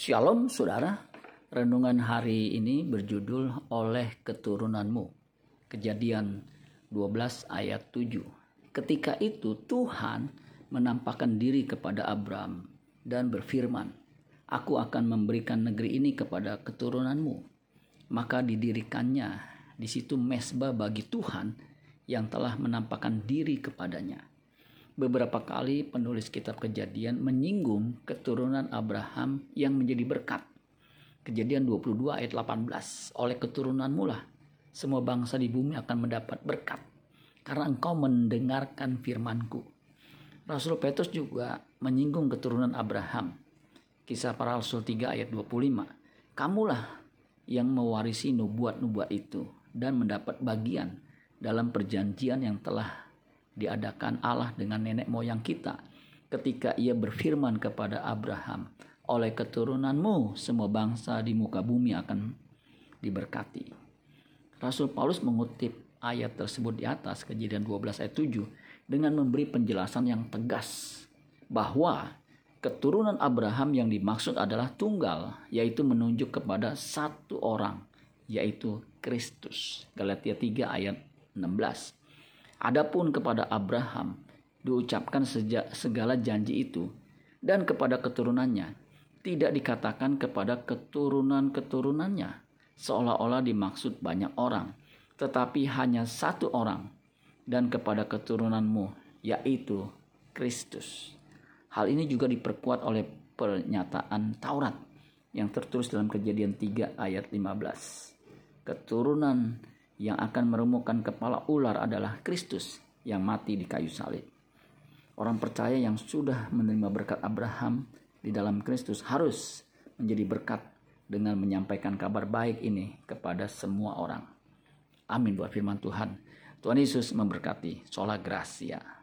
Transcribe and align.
Shalom 0.00 0.48
saudara, 0.48 0.96
renungan 1.52 2.00
hari 2.00 2.56
ini 2.56 2.88
berjudul 2.88 3.68
oleh 3.68 4.16
keturunanmu. 4.24 5.04
Kejadian 5.68 6.40
12 6.88 7.44
ayat 7.52 7.92
7. 7.92 8.24
Ketika 8.72 9.20
itu 9.20 9.60
Tuhan 9.68 10.32
menampakkan 10.72 11.36
diri 11.36 11.68
kepada 11.68 12.08
Abram 12.08 12.64
dan 13.04 13.28
berfirman, 13.28 13.92
Aku 14.48 14.80
akan 14.80 15.04
memberikan 15.04 15.68
negeri 15.68 16.00
ini 16.00 16.16
kepada 16.16 16.64
keturunanmu. 16.64 17.36
Maka 18.08 18.40
didirikannya 18.40 19.36
di 19.76 19.84
situ 19.84 20.16
mesbah 20.16 20.72
bagi 20.72 21.04
Tuhan 21.12 21.52
yang 22.08 22.24
telah 22.32 22.56
menampakkan 22.56 23.20
diri 23.28 23.60
kepadanya 23.60 24.24
beberapa 25.00 25.40
kali 25.40 25.88
penulis 25.88 26.28
kitab 26.28 26.60
kejadian 26.60 27.24
menyinggung 27.24 28.04
keturunan 28.04 28.68
Abraham 28.68 29.48
yang 29.56 29.72
menjadi 29.72 30.04
berkat. 30.04 30.44
Kejadian 31.24 31.64
22 31.64 32.20
ayat 32.20 32.36
18. 32.36 33.16
Oleh 33.16 33.40
keturunanmu 33.40 34.04
lah 34.04 34.20
semua 34.76 35.00
bangsa 35.00 35.40
di 35.40 35.48
bumi 35.48 35.80
akan 35.80 35.96
mendapat 36.04 36.44
berkat 36.44 36.80
karena 37.40 37.72
engkau 37.72 37.96
mendengarkan 37.96 39.00
firmanku. 39.00 39.64
Rasul 40.44 40.76
Petrus 40.76 41.08
juga 41.08 41.64
menyinggung 41.80 42.28
keturunan 42.28 42.76
Abraham. 42.76 43.40
Kisah 44.04 44.36
para 44.36 44.58
Rasul 44.58 44.84
3 44.84 45.16
ayat 45.16 45.28
25. 45.32 46.36
Kamulah 46.36 47.00
yang 47.48 47.70
mewarisi 47.70 48.34
nubuat-nubuat 48.34 49.08
itu 49.10 49.46
dan 49.70 49.96
mendapat 49.96 50.42
bagian 50.42 50.98
dalam 51.38 51.70
perjanjian 51.70 52.42
yang 52.42 52.58
telah 52.60 53.09
diadakan 53.54 54.22
Allah 54.22 54.54
dengan 54.54 54.82
nenek 54.82 55.10
moyang 55.10 55.42
kita 55.42 55.78
ketika 56.30 56.72
ia 56.78 56.94
berfirman 56.94 57.58
kepada 57.58 58.06
Abraham, 58.06 58.70
oleh 59.10 59.34
keturunanmu 59.34 60.38
semua 60.38 60.70
bangsa 60.70 61.18
di 61.26 61.34
muka 61.34 61.58
bumi 61.58 61.90
akan 61.98 62.30
diberkati. 63.02 63.66
Rasul 64.62 64.94
Paulus 64.94 65.18
mengutip 65.18 65.74
ayat 65.98 66.38
tersebut 66.38 66.78
di 66.78 66.86
atas 66.86 67.26
kejadian 67.26 67.66
12 67.66 68.06
ayat 68.06 68.14
7 68.14 68.46
dengan 68.86 69.18
memberi 69.18 69.50
penjelasan 69.50 70.06
yang 70.06 70.22
tegas 70.30 71.02
bahwa 71.50 72.14
keturunan 72.62 73.18
Abraham 73.18 73.74
yang 73.74 73.88
dimaksud 73.90 74.38
adalah 74.38 74.70
tunggal 74.78 75.34
yaitu 75.50 75.82
menunjuk 75.82 76.30
kepada 76.30 76.78
satu 76.78 77.42
orang 77.42 77.82
yaitu 78.30 78.78
Kristus. 79.02 79.90
Galatia 79.98 80.38
3 80.38 80.70
ayat 80.70 80.96
16. 81.34 81.98
Adapun 82.60 83.08
kepada 83.08 83.48
Abraham 83.48 84.20
diucapkan 84.60 85.24
sejak 85.24 85.72
segala 85.72 86.20
janji 86.20 86.60
itu 86.60 86.92
dan 87.40 87.64
kepada 87.64 87.96
keturunannya 88.04 88.76
tidak 89.24 89.56
dikatakan 89.56 90.20
kepada 90.20 90.60
keturunan-keturunannya 90.68 92.30
seolah-olah 92.76 93.40
dimaksud 93.40 94.04
banyak 94.04 94.36
orang 94.36 94.76
tetapi 95.16 95.68
hanya 95.72 96.04
satu 96.04 96.52
orang 96.52 96.88
dan 97.48 97.72
kepada 97.72 98.04
keturunanmu 98.04 98.92
yaitu 99.20 99.88
Kristus. 100.32 101.16
Hal 101.76 101.92
ini 101.92 102.08
juga 102.08 102.24
diperkuat 102.24 102.80
oleh 102.84 103.04
pernyataan 103.36 104.40
Taurat 104.40 104.72
yang 105.36 105.52
tertulis 105.52 105.92
dalam 105.92 106.08
Kejadian 106.08 106.56
3 106.56 106.96
ayat 106.96 107.28
15. 107.28 108.64
Keturunan 108.64 109.60
yang 110.00 110.16
akan 110.16 110.48
meremukkan 110.48 111.04
kepala 111.04 111.44
ular 111.52 111.76
adalah 111.76 112.24
Kristus 112.24 112.80
yang 113.04 113.20
mati 113.20 113.60
di 113.60 113.68
kayu 113.68 113.92
salib. 113.92 114.24
Orang 115.20 115.36
percaya 115.36 115.76
yang 115.76 116.00
sudah 116.00 116.48
menerima 116.48 116.88
berkat 116.88 117.20
Abraham 117.20 117.84
di 118.24 118.32
dalam 118.32 118.64
Kristus 118.64 119.04
harus 119.04 119.60
menjadi 120.00 120.24
berkat 120.24 120.60
dengan 121.04 121.36
menyampaikan 121.36 122.00
kabar 122.00 122.24
baik 122.24 122.64
ini 122.64 122.96
kepada 123.04 123.44
semua 123.44 124.00
orang. 124.00 124.24
Amin 125.12 125.36
buat 125.36 125.52
firman 125.52 125.76
Tuhan. 125.76 126.16
Tuhan 126.64 126.80
Yesus 126.80 127.12
memberkati. 127.12 127.84
Sola 127.84 128.16
Gracia. 128.16 128.99